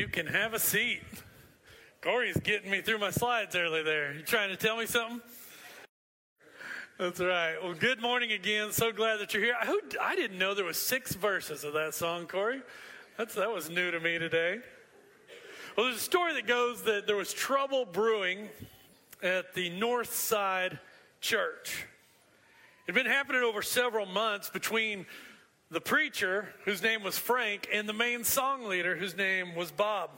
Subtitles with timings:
[0.00, 1.02] You can have a seat.
[2.00, 4.14] Corey's getting me through my slides early there.
[4.14, 5.20] You trying to tell me something?
[6.98, 7.56] That's right.
[7.62, 8.72] Well, good morning again.
[8.72, 9.56] So glad that you're here.
[9.60, 12.62] I, I didn't know there was six verses of that song, Corey.
[13.18, 14.60] That's, that was new to me today.
[15.76, 18.48] Well, there's a story that goes that there was trouble brewing
[19.22, 20.78] at the North Side
[21.20, 21.84] Church.
[22.86, 25.04] It had been happening over several months between
[25.70, 30.10] the preacher, whose name was Frank, and the main song leader, whose name was Bob.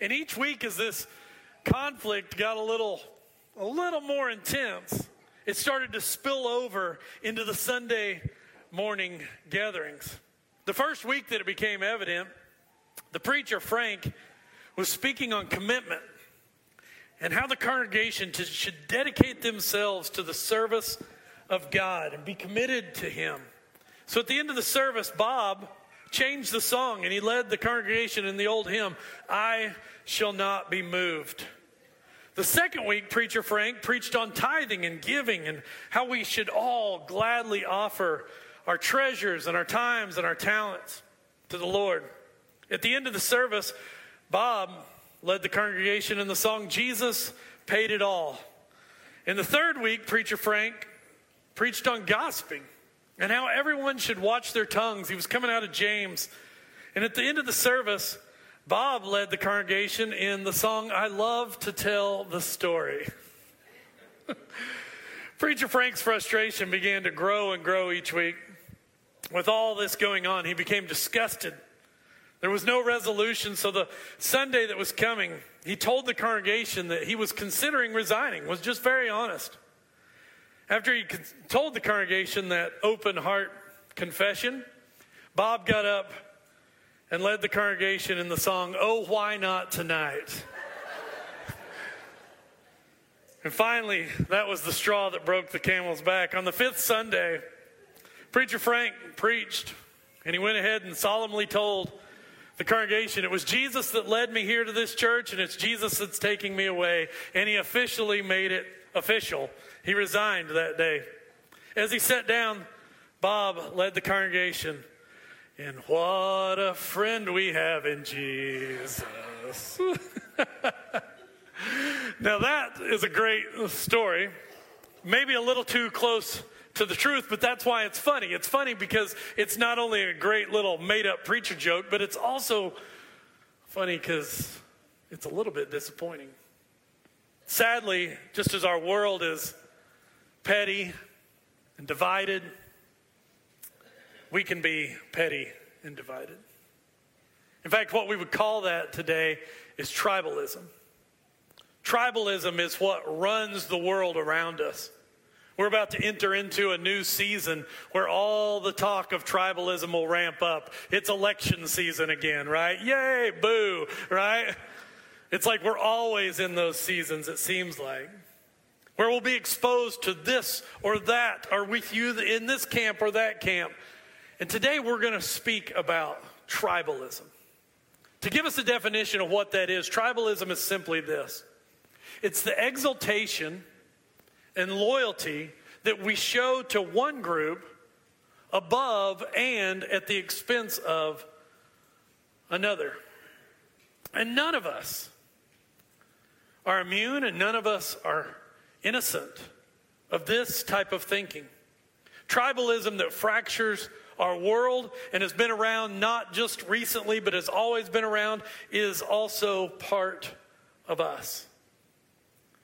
[0.00, 1.06] And each week, as this
[1.64, 3.00] conflict got a little,
[3.58, 5.06] a little more intense,
[5.46, 8.22] it started to spill over into the Sunday
[8.70, 10.18] morning gatherings.
[10.64, 12.28] The first week that it became evident,
[13.12, 14.12] the preacher, Frank,
[14.76, 16.00] was speaking on commitment
[17.20, 20.98] and how the congregation should dedicate themselves to the service
[21.50, 23.40] of God and be committed to Him.
[24.06, 25.68] So at the end of the service, Bob
[26.10, 28.96] changed the song and he led the congregation in the old hymn,
[29.28, 29.72] I
[30.04, 31.44] shall not be moved.
[32.36, 37.04] The second week, Preacher Frank preached on tithing and giving and how we should all
[37.06, 38.26] gladly offer
[38.66, 41.02] our treasures and our times and our talents
[41.50, 42.02] to the Lord.
[42.70, 43.72] At the end of the service,
[44.30, 44.70] Bob
[45.22, 47.32] led the congregation in the song, Jesus
[47.66, 48.38] Paid It All.
[49.26, 50.88] In the third week, Preacher Frank
[51.54, 52.62] preached on gossiping
[53.18, 55.08] and how everyone should watch their tongues.
[55.08, 56.28] He was coming out of James.
[56.94, 58.18] And at the end of the service,
[58.66, 63.08] Bob led the congregation in the song, I Love to Tell the Story.
[65.38, 68.36] Preacher Frank's frustration began to grow and grow each week.
[69.32, 71.54] With all this going on, he became disgusted.
[72.40, 73.88] There was no resolution, so the
[74.18, 75.32] Sunday that was coming,
[75.64, 79.56] he told the congregation that he was considering resigning, was just very honest.
[80.70, 81.04] After he
[81.48, 83.52] told the congregation that open heart
[83.94, 84.64] confession,
[85.36, 86.12] Bob got up
[87.10, 90.44] and led the congregation in the song, Oh, Why Not Tonight?
[93.44, 96.34] and finally, that was the straw that broke the camel's back.
[96.34, 97.40] On the fifth Sunday,
[98.32, 99.74] Preacher Frank preached,
[100.24, 101.92] and he went ahead and solemnly told
[102.56, 105.98] the congregation, It was Jesus that led me here to this church, and it's Jesus
[105.98, 107.08] that's taking me away.
[107.34, 109.50] And he officially made it official.
[109.84, 111.02] He resigned that day.
[111.76, 112.64] As he sat down,
[113.20, 114.82] Bob led the congregation
[115.58, 119.04] in What a Friend We Have in Jesus.
[122.18, 124.30] now, that is a great story.
[125.04, 126.42] Maybe a little too close
[126.74, 128.28] to the truth, but that's why it's funny.
[128.28, 132.16] It's funny because it's not only a great little made up preacher joke, but it's
[132.16, 132.72] also
[133.66, 134.58] funny because
[135.10, 136.28] it's a little bit disappointing.
[137.46, 139.54] Sadly, just as our world is
[140.44, 140.92] petty
[141.78, 142.42] and divided,
[144.30, 145.48] we can be petty
[145.82, 146.36] and divided.
[147.64, 149.38] In fact, what we would call that today
[149.78, 150.62] is tribalism.
[151.82, 154.90] Tribalism is what runs the world around us.
[155.56, 160.08] We're about to enter into a new season where all the talk of tribalism will
[160.08, 160.72] ramp up.
[160.90, 162.80] It's election season again, right?
[162.80, 164.54] Yay, boo, right?
[165.30, 168.10] It's like we're always in those seasons, it seems like
[168.96, 173.10] where we'll be exposed to this or that, or with you in this camp or
[173.10, 173.72] that camp.
[174.40, 177.22] And today we're going to speak about tribalism.
[178.22, 181.44] To give us a definition of what that is, tribalism is simply this
[182.22, 183.64] it's the exaltation
[184.56, 185.50] and loyalty
[185.82, 187.62] that we show to one group
[188.52, 191.24] above and at the expense of
[192.50, 192.94] another.
[194.14, 195.10] And none of us
[196.64, 198.36] are immune, and none of us are
[198.84, 199.40] innocent
[200.10, 201.44] of this type of thinking.
[202.28, 207.88] Tribalism that fractures our world and has been around not just recently, but has always
[207.88, 210.32] been around, is also part
[210.86, 211.46] of us.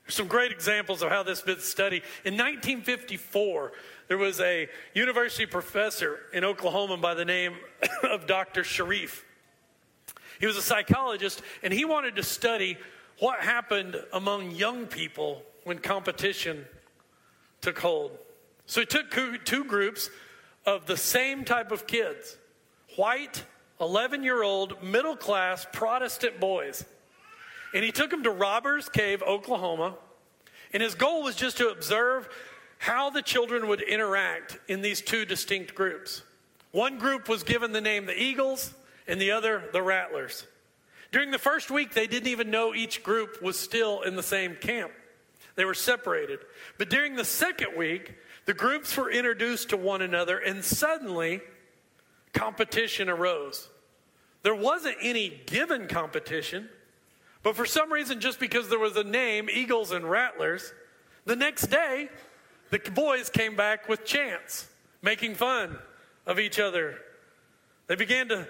[0.04, 2.02] There's some great examples of how this been studied.
[2.24, 3.72] In 1954,
[4.08, 7.54] there was a university professor in Oklahoma by the name
[8.02, 8.62] of Dr.
[8.62, 9.22] Sherif.
[10.40, 12.78] He was a psychologist, and he wanted to study
[13.18, 16.64] what happened among young people when competition
[17.60, 18.12] took hold.
[18.66, 19.10] So he took
[19.44, 20.10] two groups
[20.66, 22.36] of the same type of kids
[22.96, 23.44] white,
[23.80, 26.84] 11 year old, middle class Protestant boys.
[27.72, 29.96] And he took them to Robbers Cave, Oklahoma.
[30.72, 32.28] And his goal was just to observe
[32.78, 36.22] how the children would interact in these two distinct groups.
[36.72, 38.74] One group was given the name the Eagles,
[39.10, 40.46] and the other the Rattlers.
[41.12, 44.54] During the first week, they didn't even know each group was still in the same
[44.54, 44.92] camp.
[45.60, 46.38] They were separated.
[46.78, 48.14] But during the second week,
[48.46, 51.42] the groups were introduced to one another, and suddenly
[52.32, 53.68] competition arose.
[54.42, 56.70] There wasn't any given competition,
[57.42, 60.72] but for some reason, just because there was a name, Eagles and Rattlers,
[61.26, 62.08] the next day,
[62.70, 64.66] the boys came back with chants,
[65.02, 65.78] making fun
[66.24, 66.96] of each other.
[67.86, 68.48] They began to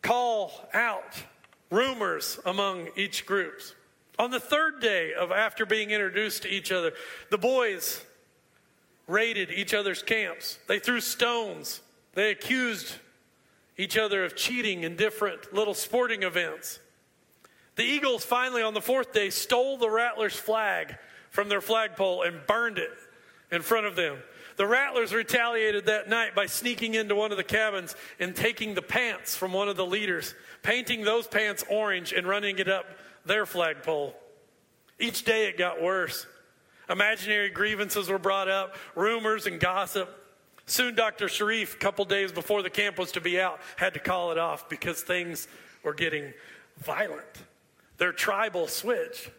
[0.00, 1.22] call out
[1.70, 3.74] rumors among each groups.
[4.18, 6.92] On the third day of after being introduced to each other,
[7.30, 8.02] the boys
[9.06, 10.58] raided each other's camps.
[10.66, 11.80] They threw stones.
[12.14, 12.94] They accused
[13.76, 16.80] each other of cheating in different little sporting events.
[17.76, 20.96] The Eagles finally, on the fourth day, stole the Rattlers' flag
[21.30, 22.92] from their flagpole and burned it
[23.52, 24.16] in front of them.
[24.56, 28.80] The Rattlers retaliated that night by sneaking into one of the cabins and taking the
[28.80, 32.86] pants from one of the leaders, painting those pants orange and running it up
[33.26, 34.14] their flagpole.
[34.98, 36.26] Each day it got worse.
[36.88, 40.08] Imaginary grievances were brought up, rumors and gossip.
[40.66, 41.26] Soon, Dr.
[41.26, 44.38] Sherif, a couple days before the camp was to be out, had to call it
[44.38, 45.48] off because things
[45.82, 46.32] were getting
[46.78, 47.44] violent.
[47.98, 49.30] Their tribal switch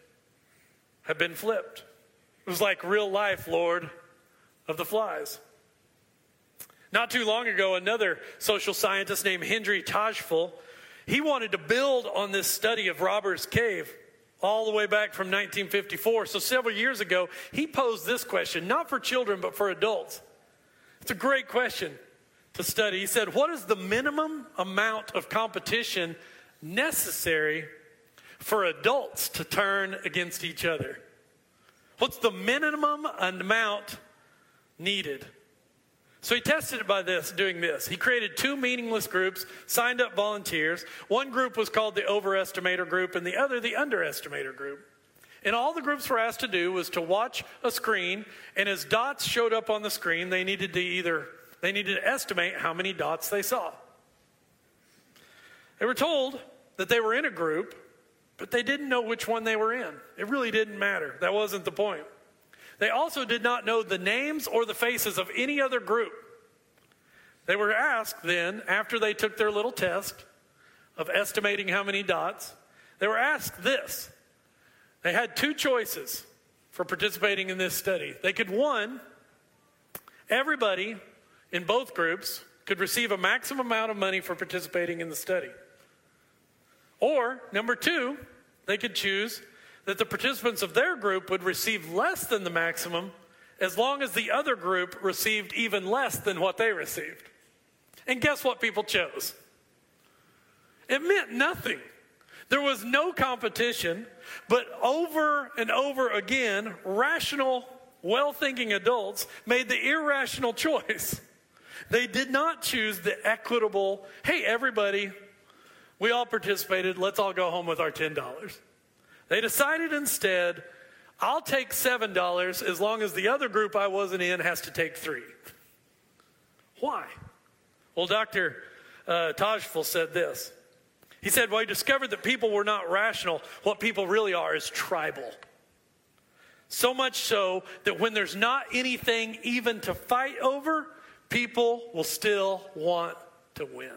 [1.03, 1.83] had been flipped.
[2.45, 3.89] It was like real life, Lord
[4.67, 5.39] of the flies.
[6.91, 10.51] Not too long ago, another social scientist named Henri Tajfel,
[11.07, 13.91] he wanted to build on this study of Robbers Cave
[14.41, 16.27] all the way back from 1954.
[16.27, 20.21] So several years ago, he posed this question, not for children, but for adults.
[21.01, 21.97] It's a great question
[22.53, 22.99] to study.
[22.99, 26.17] He said, What is the minimum amount of competition
[26.61, 27.65] necessary
[28.39, 30.99] for adults to turn against each other?
[31.99, 33.97] What's the minimum amount
[34.77, 35.25] needed?
[36.27, 37.87] So he tested it by this, doing this.
[37.87, 40.83] He created two meaningless groups, signed up volunteers.
[41.07, 44.85] One group was called the overestimator group, and the other the underestimator group.
[45.45, 48.25] And all the groups were asked to do was to watch a screen,
[48.57, 51.29] and as dots showed up on the screen, they needed to either
[51.61, 53.71] they needed to estimate how many dots they saw.
[55.79, 56.41] They were told
[56.75, 57.73] that they were in a group,
[58.35, 59.93] but they didn't know which one they were in.
[60.17, 61.15] It really didn't matter.
[61.21, 62.03] That wasn't the point.
[62.79, 66.11] They also did not know the names or the faces of any other group.
[67.45, 70.25] They were asked then, after they took their little test
[70.97, 72.53] of estimating how many dots,
[72.99, 74.11] they were asked this.
[75.01, 76.25] They had two choices
[76.71, 78.15] for participating in this study.
[78.21, 78.99] They could, one,
[80.29, 80.97] everybody
[81.51, 85.49] in both groups could receive a maximum amount of money for participating in the study.
[86.99, 88.17] Or, number two,
[88.65, 89.41] they could choose
[89.87, 93.09] that the participants of their group would receive less than the maximum
[93.61, 97.23] as long as the other group received even less than what they received.
[98.05, 99.33] And guess what people chose?
[100.89, 101.79] It meant nothing.
[102.49, 104.05] There was no competition,
[104.49, 107.65] but over and over again, rational,
[108.01, 111.21] well thinking adults made the irrational choice.
[111.89, 115.11] They did not choose the equitable, hey, everybody,
[115.97, 118.57] we all participated, let's all go home with our $10.
[119.29, 120.63] They decided instead,
[121.19, 124.95] I'll take $7 as long as the other group I wasn't in has to take
[124.95, 125.23] three.
[126.79, 127.05] Why?
[127.95, 128.57] Well, Dr.
[129.07, 130.51] Uh, Tajfel said this.
[131.21, 133.41] He said, Well, he discovered that people were not rational.
[133.63, 135.29] What people really are is tribal.
[136.69, 140.87] So much so that when there's not anything even to fight over,
[141.29, 143.17] people will still want
[143.55, 143.91] to win.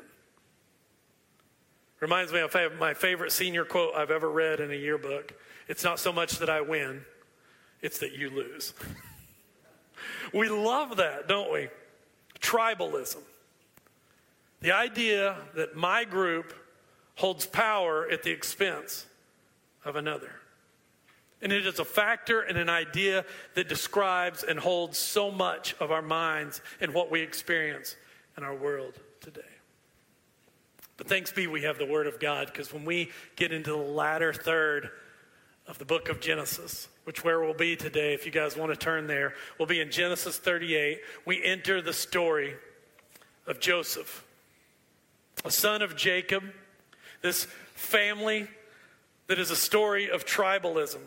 [2.00, 5.34] Reminds me of my favorite senior quote I've ever read in a yearbook.
[5.68, 7.02] It's not so much that I win,
[7.82, 8.72] it's that you lose.
[10.34, 11.68] we love that, don't we?
[12.40, 13.18] Tribalism.
[14.62, 16.54] The idea that my group
[17.16, 19.06] holds power at the expense
[19.84, 20.32] of another.
[21.42, 25.90] And it is a factor and an idea that describes and holds so much of
[25.90, 27.96] our minds and what we experience
[28.36, 29.49] in our world today.
[31.00, 33.76] But thanks be we have the Word of God because when we get into the
[33.78, 34.90] latter third
[35.66, 38.76] of the book of Genesis, which where we'll be today, if you guys want to
[38.76, 41.00] turn there, we'll be in Genesis 38.
[41.24, 42.52] We enter the story
[43.46, 44.26] of Joseph,
[45.42, 46.44] a son of Jacob,
[47.22, 48.46] this family
[49.28, 51.00] that is a story of tribalism.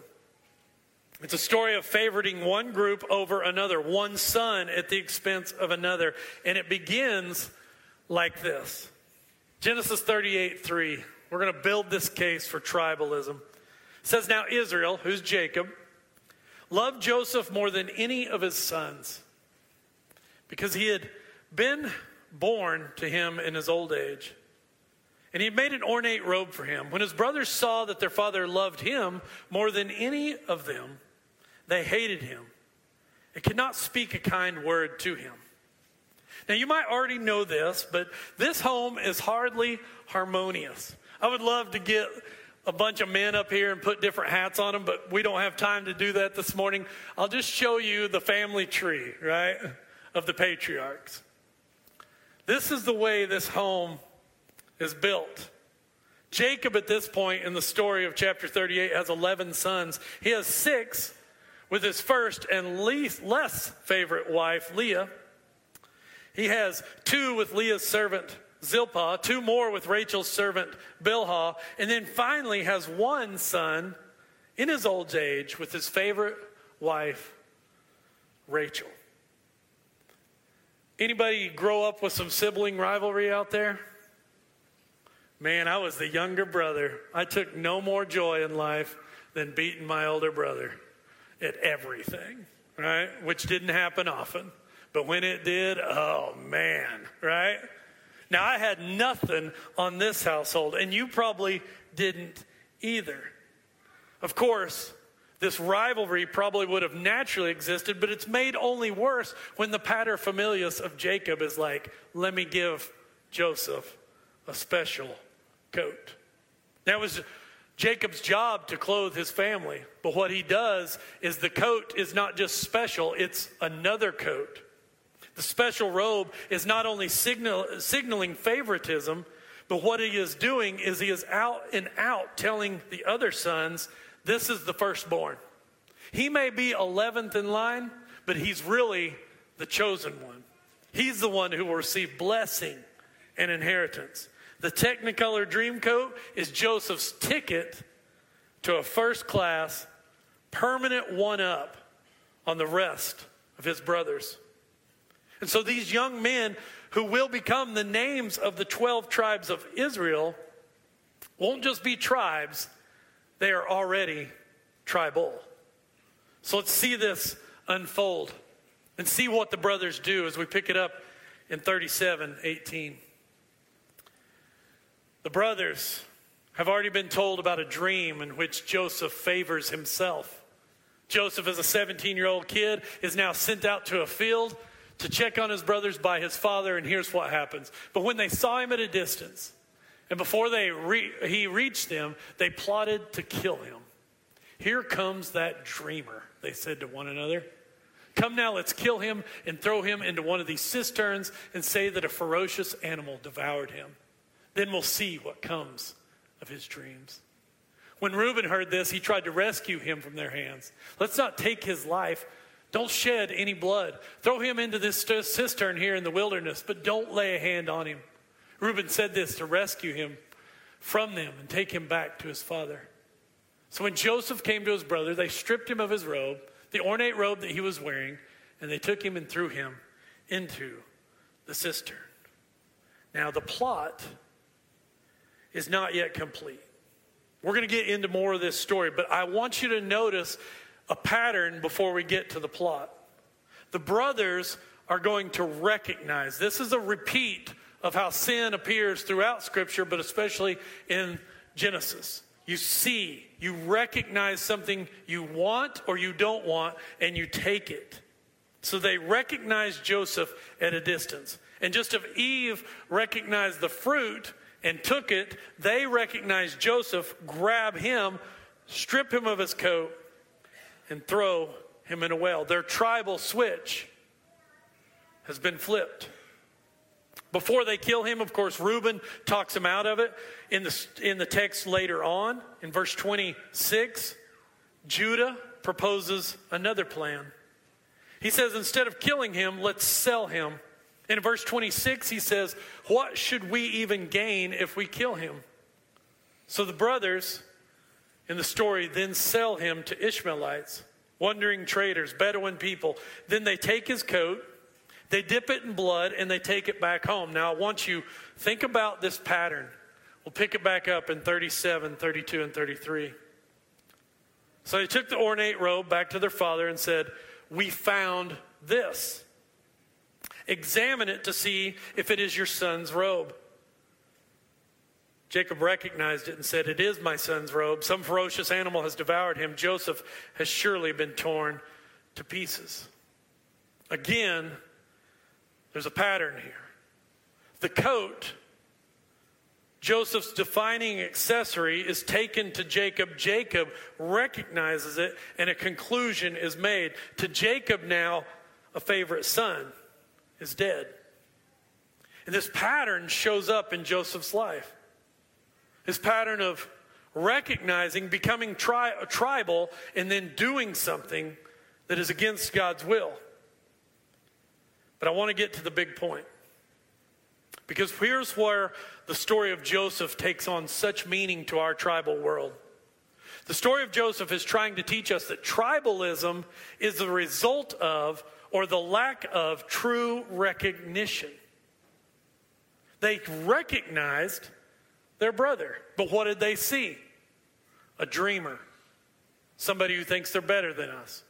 [1.21, 5.69] It's a story of favoriting one group over another, one son at the expense of
[5.69, 6.15] another.
[6.43, 7.51] And it begins
[8.09, 8.89] like this
[9.63, 11.03] Genesis 38 3.
[11.29, 13.37] We're going to build this case for tribalism.
[13.37, 13.37] It
[14.03, 15.69] says, Now Israel, who's Jacob,
[16.69, 19.21] loved Joseph more than any of his sons
[20.49, 21.09] because he had
[21.55, 21.89] been
[22.29, 24.35] born to him in his old age.
[25.31, 26.91] And he had made an ornate robe for him.
[26.91, 30.99] When his brothers saw that their father loved him more than any of them,
[31.69, 32.47] they hated him
[33.33, 35.31] and could not speak a kind word to him.
[36.47, 38.07] Now, you might already know this, but
[38.37, 40.95] this home is hardly harmonious.
[41.21, 42.07] I would love to get
[42.65, 45.41] a bunch of men up here and put different hats on them, but we don't
[45.41, 46.85] have time to do that this morning.
[47.17, 49.57] I'll just show you the family tree, right,
[50.13, 51.21] of the patriarchs.
[52.45, 53.99] This is the way this home
[54.79, 55.49] is built.
[56.31, 59.99] Jacob, at this point in the story of chapter 38, has 11 sons.
[60.21, 61.13] He has six
[61.69, 65.09] with his first and least, less favorite wife, Leah.
[66.33, 70.69] He has two with Leah's servant, Zilpah, two more with Rachel's servant
[71.01, 73.95] Bilhah, and then finally has one son
[74.57, 76.37] in his old age with his favorite
[76.79, 77.33] wife,
[78.47, 78.87] Rachel.
[80.99, 83.79] Anybody grow up with some sibling rivalry out there?
[85.39, 86.99] Man, I was the younger brother.
[87.13, 88.95] I took no more joy in life
[89.33, 90.71] than beating my older brother
[91.41, 92.45] at everything,
[92.77, 93.09] right?
[93.23, 94.51] Which didn't happen often.
[94.93, 97.57] But when it did, oh man, right?
[98.29, 101.61] Now, I had nothing on this household, and you probably
[101.95, 102.43] didn't
[102.81, 103.19] either.
[104.21, 104.93] Of course,
[105.39, 110.79] this rivalry probably would have naturally existed, but it's made only worse when the paterfamilias
[110.79, 112.91] of Jacob is like, let me give
[113.29, 113.97] Joseph
[114.47, 115.09] a special
[115.71, 116.15] coat.
[116.85, 117.21] That was
[117.75, 119.83] Jacob's job to clothe his family.
[120.01, 124.62] But what he does is the coat is not just special, it's another coat.
[125.35, 129.25] The special robe is not only signal, signaling favoritism,
[129.67, 133.89] but what he is doing is he is out and out telling the other sons,
[134.25, 135.37] this is the firstborn.
[136.11, 137.89] He may be 11th in line,
[138.25, 139.15] but he's really
[139.57, 140.43] the chosen one.
[140.91, 142.77] He's the one who will receive blessing
[143.37, 144.29] and inheritance.
[144.59, 147.81] The Technicolor dream coat is Joseph's ticket
[148.61, 149.87] to a first class,
[150.51, 151.75] permanent one up
[152.45, 153.25] on the rest
[153.57, 154.37] of his brothers.
[155.43, 156.55] And so these young men
[156.91, 160.35] who will become the names of the 12 tribes of Israel
[161.37, 162.69] won't just be tribes,
[163.39, 164.29] they are already
[164.85, 165.33] tribal.
[166.43, 167.35] So let's see this
[167.67, 168.31] unfold
[168.97, 170.93] and see what the brothers do as we pick it up
[171.49, 172.95] in 37 18.
[175.23, 176.05] The brothers
[176.53, 180.41] have already been told about a dream in which Joseph favors himself.
[181.09, 184.55] Joseph, as a 17 year old kid, is now sent out to a field
[184.99, 187.71] to check on his brothers by his father, and here's what happens.
[187.93, 189.51] But when they saw him at a distance,
[190.09, 193.77] and before they re- he reached them, they plotted to kill him.
[194.57, 197.43] Here comes that dreamer, they said to one another.
[198.15, 201.89] Come now, let's kill him and throw him into one of these cisterns and say
[201.89, 203.95] that a ferocious animal devoured him.
[204.53, 205.95] Then we'll see what comes
[206.41, 207.21] of his dreams.
[207.99, 210.71] When Reuben heard this, he tried to rescue him from their hands.
[210.99, 212.25] Let's not take his life
[212.73, 213.99] don't shed any blood.
[214.21, 217.85] Throw him into this cistern here in the wilderness, but don't lay a hand on
[217.85, 217.99] him.
[218.59, 220.17] Reuben said this to rescue him
[220.79, 222.89] from them and take him back to his father.
[223.69, 226.39] So when Joseph came to his brother, they stripped him of his robe,
[226.71, 228.17] the ornate robe that he was wearing,
[228.59, 229.75] and they took him and threw him
[230.27, 230.77] into
[231.45, 231.97] the cistern.
[233.13, 234.01] Now, the plot
[235.53, 236.61] is not yet complete.
[237.43, 240.37] We're going to get into more of this story, but I want you to notice
[240.89, 242.91] a pattern before we get to the plot.
[243.71, 249.43] The brothers are going to recognize this is a repeat of how sin appears throughout
[249.43, 251.19] Scripture, but especially in
[251.55, 252.23] Genesis.
[252.45, 258.01] You see, you recognize something you want or you don't want, and you take it.
[258.61, 261.37] So they recognize Joseph at a distance.
[261.61, 268.19] And just as Eve recognized the fruit and took it, they recognize Joseph, grab him,
[268.67, 269.91] strip him of his coat,
[270.93, 271.49] and throw
[271.85, 272.45] him in a well.
[272.45, 273.89] Their tribal switch
[275.23, 276.07] has been flipped.
[277.31, 280.13] Before they kill him, of course, Reuben talks him out of it.
[280.51, 284.15] In the, in the text later on, in verse 26,
[284.87, 287.25] Judah proposes another plan.
[288.21, 290.59] He says, instead of killing him, let's sell him.
[291.09, 292.55] In verse 26, he says,
[292.87, 295.37] What should we even gain if we kill him?
[296.45, 297.41] So the brothers
[298.29, 300.83] in the story then sell him to Ishmaelites,
[301.19, 302.97] wandering traders, Bedouin people.
[303.27, 304.43] Then they take his coat,
[305.09, 307.33] they dip it in blood, and they take it back home.
[307.33, 308.03] Now, I want you
[308.37, 309.67] think about this pattern.
[310.25, 313.13] We'll pick it back up in 37, 32, and 33.
[314.63, 317.07] So they took the ornate robe back to their father and said,
[317.49, 319.23] We found this.
[320.47, 323.33] Examine it to see if it is your son's robe.
[325.33, 327.83] Jacob recognized it and said, It is my son's robe.
[327.83, 329.55] Some ferocious animal has devoured him.
[329.55, 330.03] Joseph
[330.35, 331.59] has surely been torn
[332.13, 332.87] to pieces.
[333.89, 334.51] Again,
[335.71, 336.53] There's a pattern here.
[337.61, 338.33] The coat,
[339.81, 343.17] Joseph's defining accessory, is taken to Jacob.
[343.17, 346.91] Jacob recognizes it, and a conclusion is made.
[347.17, 348.25] To Jacob, now,
[348.75, 349.65] a favorite son
[350.39, 350.85] is dead.
[352.27, 354.71] And this pattern shows up in Joseph's life.
[355.85, 356.67] This pattern of
[357.13, 361.37] recognizing, becoming tri- tribal, and then doing something
[361.87, 363.11] that is against God's will.
[364.99, 366.25] But I want to get to the big point.
[367.67, 368.73] Because here's where
[369.05, 372.53] the story of Joseph takes on such meaning to our tribal world.
[373.45, 376.45] The story of Joseph is trying to teach us that tribalism
[376.79, 381.31] is the result of or the lack of true recognition.
[382.99, 384.49] They recognized
[385.23, 386.97] their brother, but what did they see?
[387.97, 388.59] A dreamer,
[389.55, 391.23] somebody who thinks they're better than us.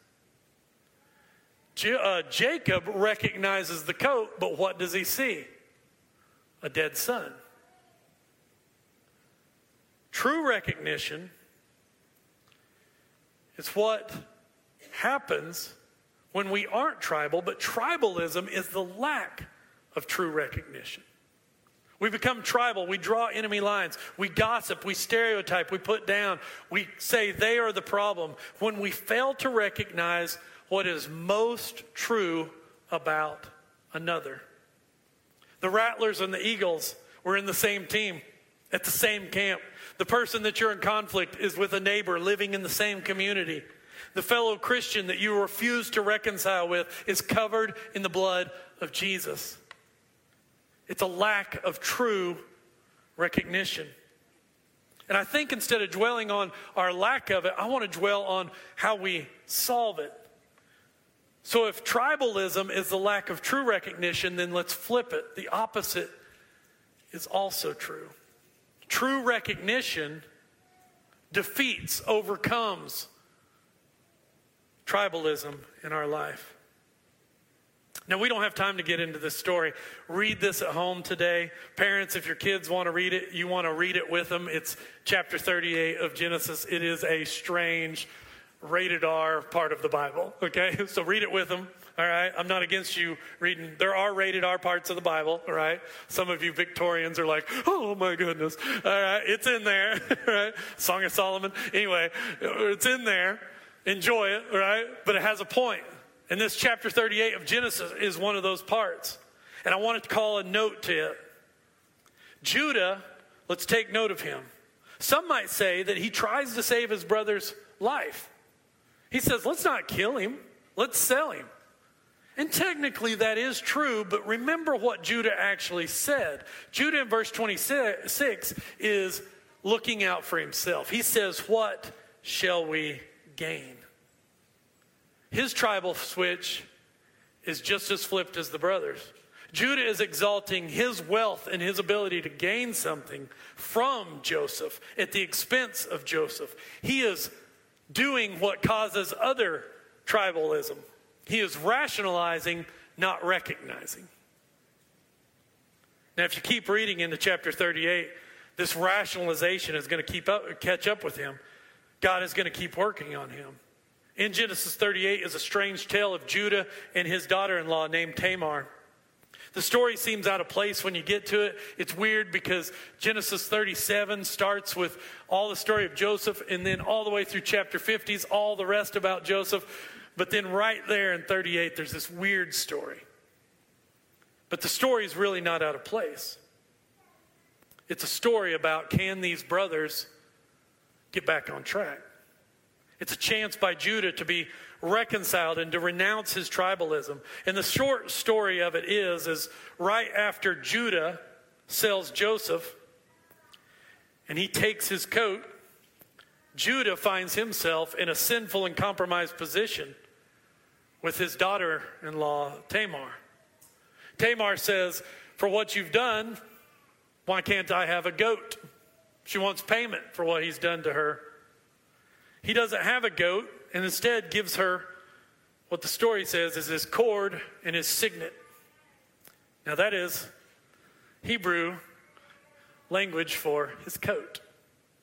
[1.76, 5.46] J- uh, Jacob recognizes the coat, but what does he see?
[6.64, 7.34] A dead son.
[10.12, 11.30] True recognition
[13.58, 14.12] is what
[14.90, 15.72] happens
[16.32, 19.44] when we aren't tribal, but tribalism is the lack
[19.96, 21.04] of true recognition.
[22.04, 22.86] We become tribal.
[22.86, 23.98] We draw enemy lines.
[24.18, 24.84] We gossip.
[24.84, 25.72] We stereotype.
[25.72, 26.42] We put down.
[26.70, 32.50] We say they are the problem when we fail to recognize what is most true
[32.92, 33.48] about
[33.94, 34.42] another.
[35.62, 36.94] The Rattlers and the Eagles
[37.24, 38.20] were in the same team
[38.74, 39.62] at the same camp.
[39.98, 43.64] The person that you're in conflict is with a neighbor living in the same community.
[44.14, 48.92] The fellow Christian that you refuse to reconcile with is covered in the blood of
[48.92, 49.58] Jesus.
[50.94, 52.38] It's a lack of true
[53.18, 53.88] recognition.
[55.10, 58.22] And I think instead of dwelling on our lack of it, I want to dwell
[58.22, 60.14] on how we solve it.
[61.42, 65.36] So if tribalism is the lack of true recognition, then let's flip it.
[65.36, 66.12] The opposite
[67.12, 68.10] is also true.
[68.88, 70.22] True recognition
[71.32, 73.08] defeats, overcomes
[74.86, 76.53] tribalism in our life.
[78.08, 79.72] Now, we don't have time to get into this story.
[80.10, 81.52] Read this at home today.
[81.78, 84.50] Parents, if your kids want to read it, you want to read it with them.
[84.52, 86.66] It's chapter 38 of Genesis.
[86.70, 88.10] It is a strange,
[88.63, 90.78] rated R part of the Bible, okay?
[90.88, 92.32] So read it with them, all right?
[92.38, 93.72] I'm not against you reading.
[93.78, 95.82] There are rated R parts of the Bible, all right?
[96.10, 99.22] Some of you Victorians are like, oh my goodness, all right?
[99.26, 100.54] It's in there, right?
[100.78, 101.52] Song of Solomon.
[101.74, 102.10] Anyway,
[102.42, 103.39] it's in there.
[103.86, 104.86] Enjoy it, all right?
[105.06, 105.84] But it has a point.
[106.30, 109.18] And this chapter 38 of Genesis is one of those parts.
[109.66, 111.18] And I wanted to call a note to it.
[112.44, 113.04] Judah,
[113.48, 114.42] let's take note of him.
[115.00, 118.30] Some might say that he tries to save his brother's life.
[119.10, 120.38] He says, let's not kill him,
[120.76, 121.46] let's sell him.
[122.36, 126.46] And technically that is true, but remember what Judah actually said.
[126.72, 129.22] Judah in verse 26 is
[129.62, 130.90] looking out for himself.
[130.90, 133.02] He says, What shall we
[133.36, 133.76] gain?
[135.34, 136.63] His tribal switch
[137.43, 139.00] is just as flipped as the brothers.
[139.52, 145.22] Judah is exalting his wealth and his ability to gain something from Joseph at the
[145.22, 146.56] expense of Joseph.
[146.84, 147.32] He is
[147.91, 149.63] doing what causes other
[150.06, 150.78] tribalism.
[151.26, 154.08] He is rationalizing, not recognizing.
[156.15, 158.10] Now, if you keep reading into chapter 38,
[158.56, 161.39] this rationalization is going to keep up, catch up with him.
[162.02, 163.56] God is going to keep working on him.
[164.15, 168.15] In Genesis 38 is a strange tale of Judah and his daughter in law named
[168.15, 168.67] Tamar.
[169.54, 171.58] The story seems out of place when you get to it.
[171.78, 174.97] It's weird because Genesis 37 starts with
[175.28, 178.56] all the story of Joseph, and then all the way through chapter 50 is all
[178.56, 179.65] the rest about Joseph.
[180.17, 182.99] But then right there in 38, there's this weird story.
[184.49, 186.38] But the story is really not out of place.
[187.89, 190.08] It's a story about can these brothers
[191.12, 191.99] get back on track?
[193.04, 194.48] It's a chance by Judah to be
[194.82, 197.20] reconciled and to renounce his tribalism.
[197.46, 201.20] And the short story of it is, is right after Judah
[201.68, 202.78] sells Joseph
[204.30, 205.44] and he takes his coat,
[206.56, 209.96] Judah finds himself in a sinful and compromised position
[211.02, 213.12] with his daughter in law, Tamar.
[214.18, 215.04] Tamar says,
[215.36, 216.38] For what you've done,
[217.26, 218.56] why can't I have a goat?
[219.26, 221.20] She wants payment for what he's done to her.
[222.43, 224.84] He doesn't have a goat and instead gives her
[225.69, 228.34] what the story says is his cord and his signet.
[229.65, 230.27] Now, that is
[231.23, 231.77] Hebrew
[232.89, 234.41] language for his coat.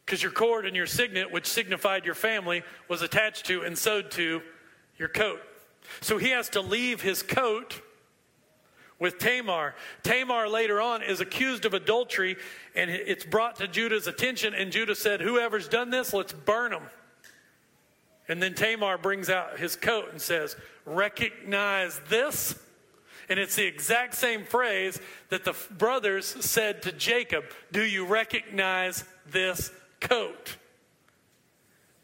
[0.05, 4.11] Because your cord and your signet, which signified your family, was attached to and sewed
[4.12, 4.42] to
[4.98, 5.40] your coat.
[6.00, 7.81] So he has to leave his coat
[8.98, 9.74] with Tamar.
[10.03, 12.37] Tamar later on is accused of adultery,
[12.76, 16.83] and it's brought to Judah's attention, and Judah said, Whoever's done this, let's burn them.
[18.31, 20.55] And then Tamar brings out his coat and says,
[20.87, 22.57] Recognize this?
[23.29, 29.03] And it's the exact same phrase that the brothers said to Jacob Do you recognize
[29.29, 30.57] this coat?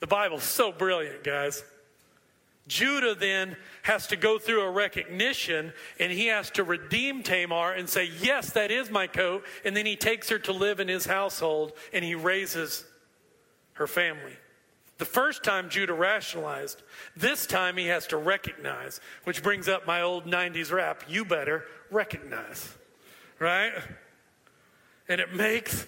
[0.01, 1.63] The Bible's so brilliant, guys.
[2.67, 7.89] Judah then has to go through a recognition and he has to redeem Tamar and
[7.89, 9.45] say, Yes, that is my coat.
[9.65, 12.85] And then he takes her to live in his household and he raises
[13.75, 14.37] her family.
[14.99, 16.83] The first time Judah rationalized,
[17.15, 21.65] this time he has to recognize, which brings up my old 90s rap you better
[21.91, 22.75] recognize,
[23.39, 23.73] right?
[25.09, 25.87] And it makes,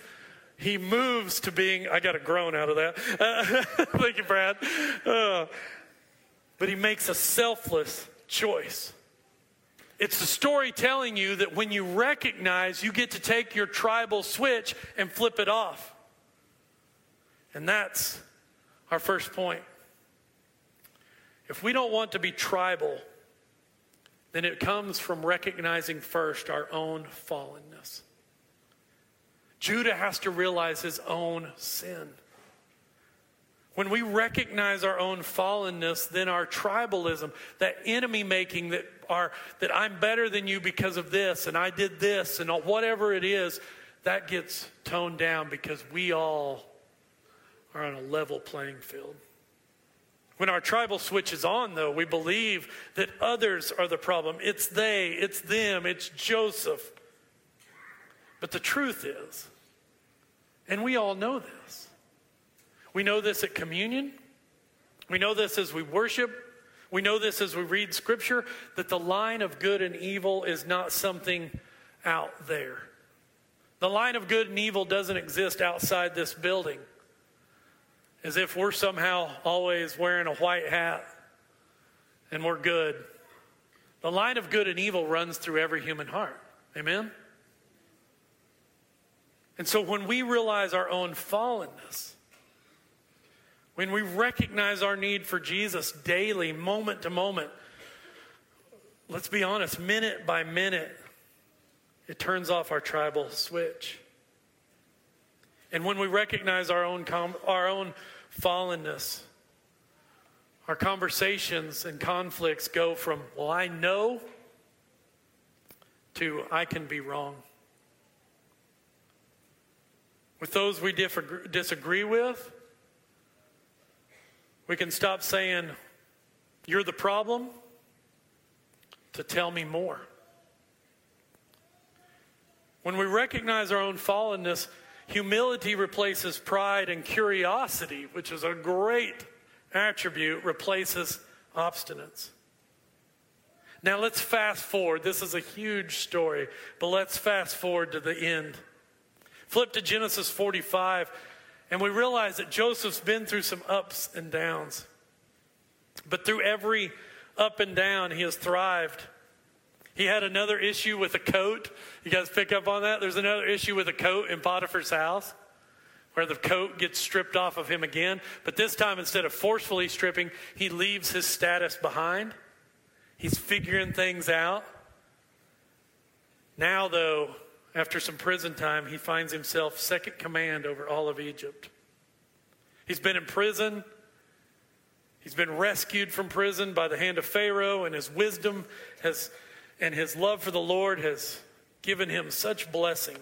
[0.59, 2.99] he moves to being, I got a groan out of that.
[3.19, 4.57] Uh, thank you, Brad.
[5.07, 5.47] Uh,
[6.59, 8.93] but he makes a selfless choice.
[9.99, 14.23] It's the story telling you that when you recognize, you get to take your tribal
[14.23, 15.95] switch and flip it off.
[17.55, 18.21] And that's
[18.91, 19.63] our first point.
[21.49, 22.99] If we don't want to be tribal,
[24.33, 28.03] then it comes from recognizing first our own fallenness.
[29.59, 32.09] Judah has to realize his own sin.
[33.75, 39.75] When we recognize our own fallenness, then our tribalism, that enemy making that are that
[39.75, 43.61] I'm better than you because of this and I did this and whatever it is,
[44.05, 46.68] that gets toned down because we all
[47.75, 49.15] are on a level playing field.
[50.37, 54.37] When our tribal switch is on, though, we believe that others are the problem.
[54.41, 56.93] It's they, it's them, it's Joseph.
[58.41, 59.49] But the truth is,
[60.69, 61.89] and we all know this,
[62.93, 64.13] we know this at communion.
[65.09, 66.31] We know this as we worship.
[66.91, 68.45] We know this as we read scripture
[68.77, 71.51] that the line of good and evil is not something
[72.05, 72.79] out there.
[73.81, 76.79] The line of good and evil doesn't exist outside this building,
[78.25, 81.05] as if we're somehow always wearing a white hat
[82.31, 82.97] and we're good.
[84.01, 86.41] The line of good and evil runs through every human heart.
[86.77, 87.11] Amen?
[89.57, 92.13] And so when we realize our own fallenness,
[93.75, 97.51] when we recognize our need for Jesus daily, moment to moment,
[99.09, 100.91] let's be honest, minute by minute,
[102.07, 103.99] it turns off our tribal switch.
[105.71, 107.93] And when we recognize our own, com- our own
[108.41, 109.21] fallenness,
[110.67, 114.21] our conversations and conflicts go from, well, I know,
[116.15, 117.37] to I can be wrong.
[120.41, 122.51] With those we disagree with,
[124.69, 125.71] we can stop saying,
[126.67, 127.49] You're the problem,
[129.15, 130.01] to tell me more.
[132.83, 134.69] When we recognize our own fallenness,
[135.09, 139.27] humility replaces pride, and curiosity, which is a great
[139.75, 141.21] attribute, replaces
[141.57, 142.31] obstinance.
[143.83, 145.03] Now let's fast forward.
[145.03, 146.49] This is a huge story,
[146.81, 148.57] but let's fast forward to the end.
[149.47, 151.11] Flip to Genesis 45.
[151.71, 154.87] And we realize that Joseph's been through some ups and downs.
[156.09, 156.93] But through every
[157.37, 159.03] up and down, he has thrived.
[159.99, 161.77] He had another issue with a coat.
[162.05, 163.01] You guys pick up on that?
[163.01, 165.35] There's another issue with a coat in Potiphar's house
[166.15, 168.21] where the coat gets stripped off of him again.
[168.45, 172.33] But this time, instead of forcefully stripping, he leaves his status behind.
[173.17, 174.65] He's figuring things out.
[176.57, 177.35] Now, though,
[177.75, 181.71] after some prison time, he finds himself second command over all of Egypt.
[182.87, 183.83] He's been in prison.
[185.19, 188.65] He's been rescued from prison by the hand of Pharaoh, and his wisdom
[189.03, 189.33] has,
[189.81, 191.41] and his love for the Lord has
[191.83, 193.17] given him such blessing.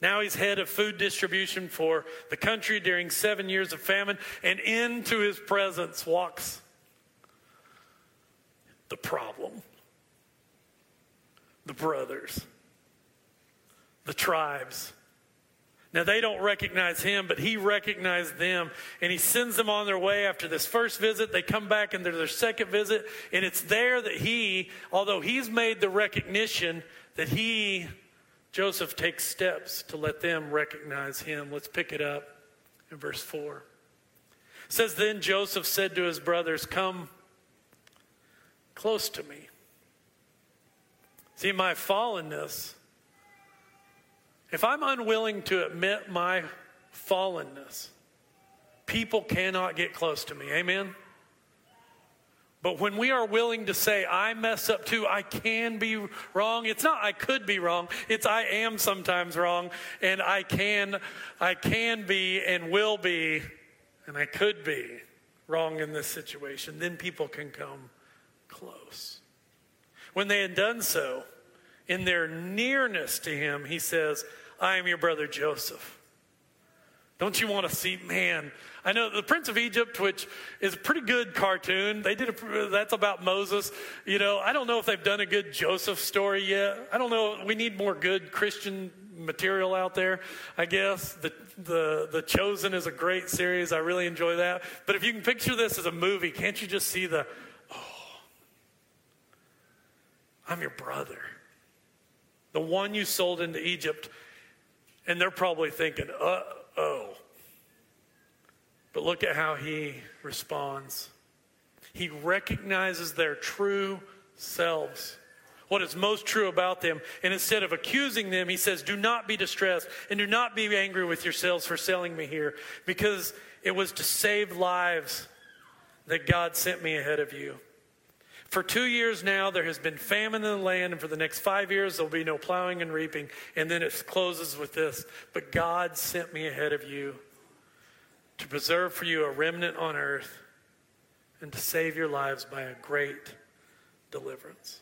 [0.00, 4.60] Now he's head of food distribution for the country during seven years of famine, and
[4.60, 6.60] into his presence walks
[8.88, 9.62] the problem
[11.66, 12.40] the brothers
[14.08, 14.94] the tribes.
[15.94, 18.70] Now, they don't recognize him, but he recognized them.
[19.00, 21.32] And he sends them on their way after this first visit.
[21.32, 23.06] They come back and they're their second visit.
[23.32, 26.82] And it's there that he, although he's made the recognition,
[27.16, 27.86] that he,
[28.52, 31.50] Joseph, takes steps to let them recognize him.
[31.50, 32.28] Let's pick it up
[32.90, 33.64] in verse 4.
[34.66, 37.08] It says, Then Joseph said to his brothers, Come
[38.74, 39.48] close to me.
[41.34, 42.74] See, my fallenness
[44.50, 46.42] if I'm unwilling to admit my
[46.92, 47.88] fallenness,
[48.86, 50.50] people cannot get close to me.
[50.50, 50.94] Amen?
[52.60, 55.96] But when we are willing to say, I mess up too, I can be
[56.34, 56.66] wrong.
[56.66, 57.88] It's not I could be wrong.
[58.08, 59.70] It's I am sometimes wrong.
[60.02, 60.96] And I can,
[61.40, 63.42] I can be and will be,
[64.06, 64.98] and I could be
[65.46, 66.80] wrong in this situation.
[66.80, 67.90] Then people can come
[68.48, 69.20] close.
[70.14, 71.22] When they had done so,
[71.88, 74.24] in their nearness to him, he says,
[74.60, 75.98] I am your brother Joseph.
[77.18, 78.52] Don't you want to see, man?
[78.84, 80.28] I know the Prince of Egypt, which
[80.60, 82.02] is a pretty good cartoon.
[82.02, 83.72] They did a, that's about Moses.
[84.06, 86.78] You know, I don't know if they've done a good Joseph story yet.
[86.92, 87.42] I don't know.
[87.44, 90.20] We need more good Christian material out there.
[90.56, 93.72] I guess the the the Chosen is a great series.
[93.72, 94.62] I really enjoy that.
[94.86, 97.26] But if you can picture this as a movie, can't you just see the,
[97.74, 98.20] oh,
[100.48, 101.18] I'm your brother,
[102.58, 104.08] the one you sold into Egypt,
[105.06, 106.40] and they're probably thinking, uh
[106.76, 107.10] oh.
[108.92, 109.94] But look at how he
[110.24, 111.08] responds.
[111.92, 114.00] He recognizes their true
[114.34, 115.16] selves,
[115.68, 117.00] what is most true about them.
[117.22, 120.76] And instead of accusing them, he says, Do not be distressed and do not be
[120.76, 125.28] angry with yourselves for selling me here, because it was to save lives
[126.08, 127.54] that God sent me ahead of you.
[128.48, 131.40] For two years now, there has been famine in the land, and for the next
[131.40, 133.28] five years, there'll be no plowing and reaping.
[133.56, 137.16] And then it closes with this But God sent me ahead of you
[138.38, 140.38] to preserve for you a remnant on earth
[141.40, 143.34] and to save your lives by a great
[144.10, 144.80] deliverance.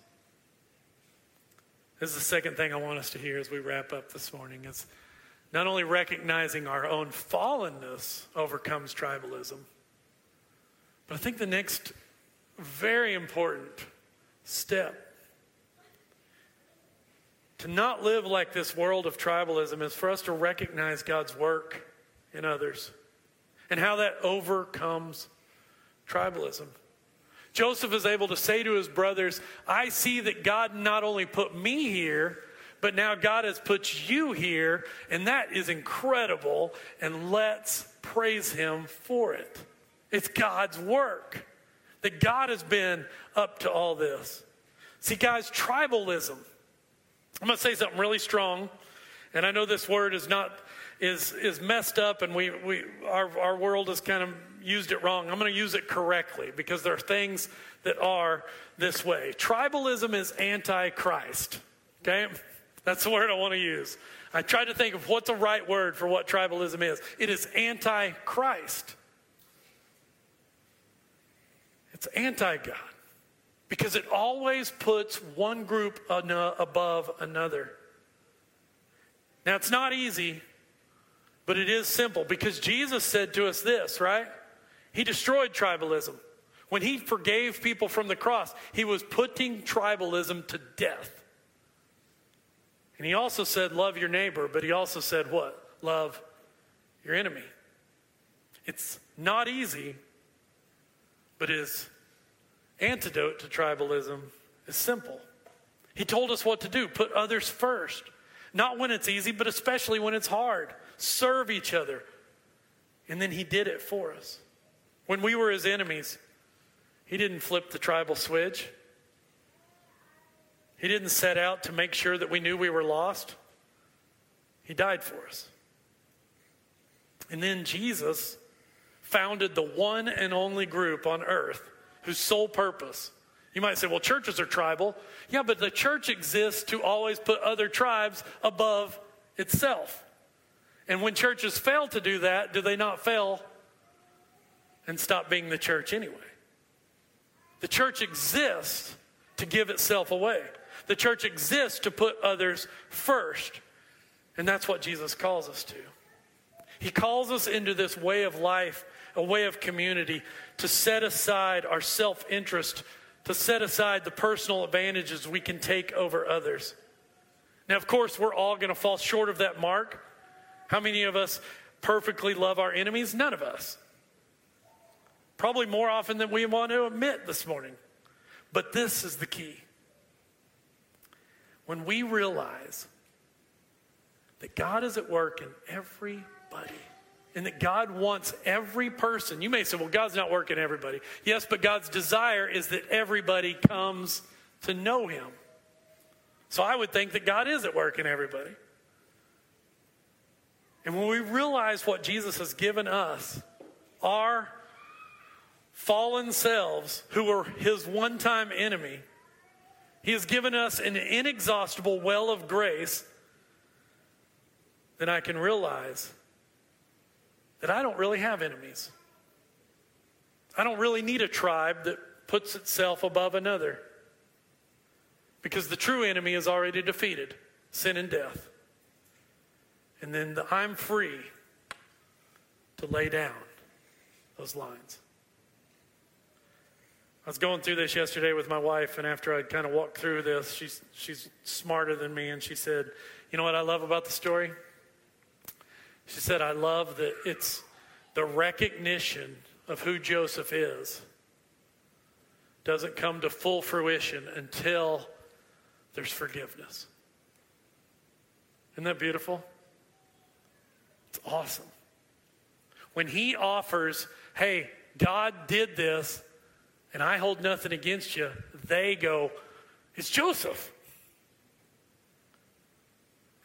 [1.99, 4.33] This is the second thing I want us to hear as we wrap up this
[4.33, 4.87] morning is
[5.53, 9.59] not only recognizing our own fallenness overcomes tribalism,
[11.09, 11.93] but I think the next
[12.59, 13.87] very important
[14.45, 15.15] step
[17.59, 21.87] to not live like this world of tribalism is for us to recognize God's work
[22.33, 22.91] in others
[23.71, 25.29] and how that overcomes
[26.09, 26.67] tribalism.
[27.53, 31.57] Joseph is able to say to his brothers, I see that God not only put
[31.57, 32.39] me here,
[32.83, 38.85] but now God has put you here, and that is incredible, and let's praise him
[38.85, 39.59] for it.
[40.11, 41.47] It's God's work
[42.03, 43.05] that God has been
[43.35, 44.43] up to all this.
[45.01, 46.37] See, guys, tribalism.
[47.41, 48.69] I'm going to say something really strong,
[49.35, 50.59] and I know this word is not
[50.99, 54.31] is is messed up, and we we our our world has kind of
[54.63, 55.31] used it wrong.
[55.31, 57.49] I'm going to use it correctly because there are things
[57.85, 58.45] that are
[58.79, 59.33] this way.
[59.37, 61.61] Tribalism is anti-Christ.
[62.03, 62.27] Okay,
[62.85, 63.97] that's the word I want to use.
[64.35, 67.01] I tried to think of what's the right word for what tribalism is.
[67.19, 68.96] It is anti-Christ.
[72.07, 72.77] It's anti God
[73.69, 77.73] because it always puts one group uh, above another.
[79.45, 80.43] Now, it's not easy,
[81.47, 84.27] but it is simple because Jesus said to us this, right?
[84.93, 86.15] He destroyed tribalism.
[86.69, 91.23] When he forgave people from the cross, he was putting tribalism to death.
[92.99, 95.77] And he also said, Love your neighbor, but he also said, What?
[95.83, 96.21] Love
[97.05, 97.45] your enemy.
[98.65, 99.95] It's not easy,
[101.39, 101.89] but his
[102.81, 104.21] antidote to tribalism
[104.67, 105.21] is simple.
[105.95, 108.05] He told us what to do put others first.
[108.53, 110.75] Not when it's easy, but especially when it's hard.
[110.97, 112.03] Serve each other.
[113.09, 114.39] And then he did it for us.
[115.07, 116.19] When we were his enemies,
[117.05, 118.69] he didn't flip the tribal switch.
[120.79, 123.35] He didn't set out to make sure that we knew we were lost.
[124.63, 125.49] He died for us.
[127.31, 128.37] And then Jesus
[129.03, 131.63] founded the one and only group on earth
[132.07, 133.11] whose sole purpose.
[133.53, 134.95] You might say, well, churches are tribal.
[135.29, 138.99] Yeah, but the church exists to always put other tribes above
[139.37, 140.05] itself.
[140.89, 143.41] And when churches fail to do that, do they not fail
[144.87, 146.15] and stop being the church anyway?
[147.61, 148.95] The church exists
[149.39, 150.43] to give itself away.
[150.87, 153.61] The church exists to put others first.
[154.37, 155.77] And that's what Jesus calls us to.
[156.79, 158.85] He calls us into this way of life
[159.17, 160.23] a way of community,
[160.59, 162.83] to set aside our self interest,
[163.25, 166.75] to set aside the personal advantages we can take over others.
[167.69, 170.03] Now, of course, we're all going to fall short of that mark.
[170.69, 171.41] How many of us
[171.81, 173.15] perfectly love our enemies?
[173.15, 173.79] None of us.
[175.37, 177.75] Probably more often than we want to admit this morning.
[178.53, 179.57] But this is the key.
[181.67, 182.87] When we realize
[184.41, 186.81] that God is at work in everybody
[187.37, 189.43] and that God wants every person.
[189.43, 191.01] You may say, well, God's not working everybody.
[191.23, 194.23] Yes, but God's desire is that everybody comes
[194.63, 195.27] to know Him.
[196.49, 198.51] So I would think that God is at work in everybody.
[200.87, 203.43] And when we realize what Jesus has given us,
[204.03, 204.49] our
[205.73, 209.01] fallen selves who were his one time enemy,
[210.03, 213.05] he has given us an inexhaustible well of grace,
[214.99, 216.13] then I can realize
[217.67, 218.93] that I don't really have enemies.
[220.57, 221.99] I don't really need a tribe that
[222.29, 223.81] puts itself above another.
[225.43, 227.35] Because the true enemy is already defeated
[227.73, 228.49] sin and death.
[230.01, 231.19] And then the, I'm free
[232.77, 233.35] to lay down
[234.39, 234.99] those lines.
[237.27, 239.99] I was going through this yesterday with my wife, and after I kind of walked
[239.99, 242.87] through this, she's, she's smarter than me, and she said,
[243.33, 244.53] You know what I love about the story?
[246.07, 247.63] She said, I love that it's
[248.15, 249.37] the recognition
[249.69, 251.03] of who Joseph is
[252.65, 255.07] doesn't come to full fruition until
[255.95, 256.87] there's forgiveness.
[258.75, 259.43] Isn't that beautiful?
[261.11, 261.67] It's awesome.
[262.93, 266.23] When he offers, hey, God did this,
[266.93, 268.31] and I hold nothing against you,
[268.65, 269.31] they go,
[269.95, 270.73] It's Joseph.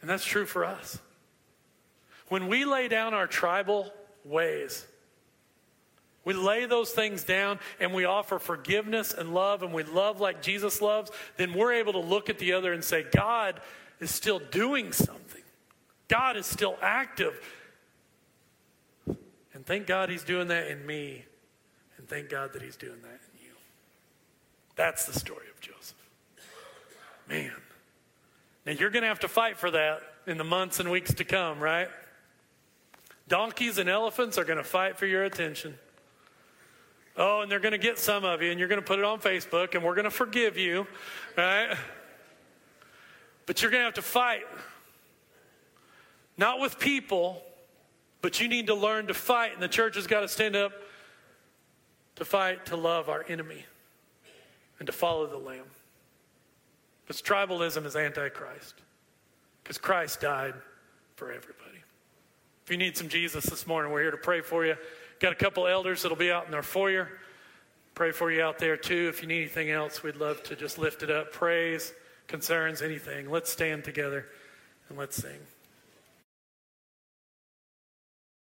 [0.00, 0.98] And that's true for us.
[2.32, 3.92] When we lay down our tribal
[4.24, 4.86] ways,
[6.24, 10.40] we lay those things down and we offer forgiveness and love and we love like
[10.40, 13.60] Jesus loves, then we're able to look at the other and say, God
[14.00, 15.42] is still doing something.
[16.08, 17.38] God is still active.
[19.06, 21.26] And thank God He's doing that in me.
[21.98, 23.52] And thank God that He's doing that in you.
[24.74, 25.98] that's the story of Joseph.
[27.28, 27.52] Man.
[28.64, 31.24] Now you're going to have to fight for that in the months and weeks to
[31.24, 31.90] come, right?
[33.28, 35.78] Donkeys and elephants are going to fight for your attention.
[37.16, 39.04] Oh, and they're going to get some of you, and you're going to put it
[39.04, 40.86] on Facebook, and we're going to forgive you,
[41.36, 41.76] right?
[43.46, 44.44] But you're going to have to fight.
[46.38, 47.42] Not with people,
[48.22, 50.72] but you need to learn to fight, and the church has got to stand up
[52.16, 53.64] to fight to love our enemy
[54.78, 55.64] and to follow the Lamb.
[57.04, 58.74] Because tribalism is antichrist.
[59.62, 60.54] Because Christ died
[61.16, 61.61] for everybody.
[62.72, 64.76] You need some Jesus this morning, we're here to pray for you.
[65.20, 67.06] Got a couple elders that'll be out in our foyer.
[67.94, 69.10] Pray for you out there too.
[69.10, 71.32] If you need anything else, we'd love to just lift it up.
[71.32, 71.92] Praise,
[72.28, 73.30] concerns, anything.
[73.30, 74.24] Let's stand together
[74.88, 75.38] and let's sing.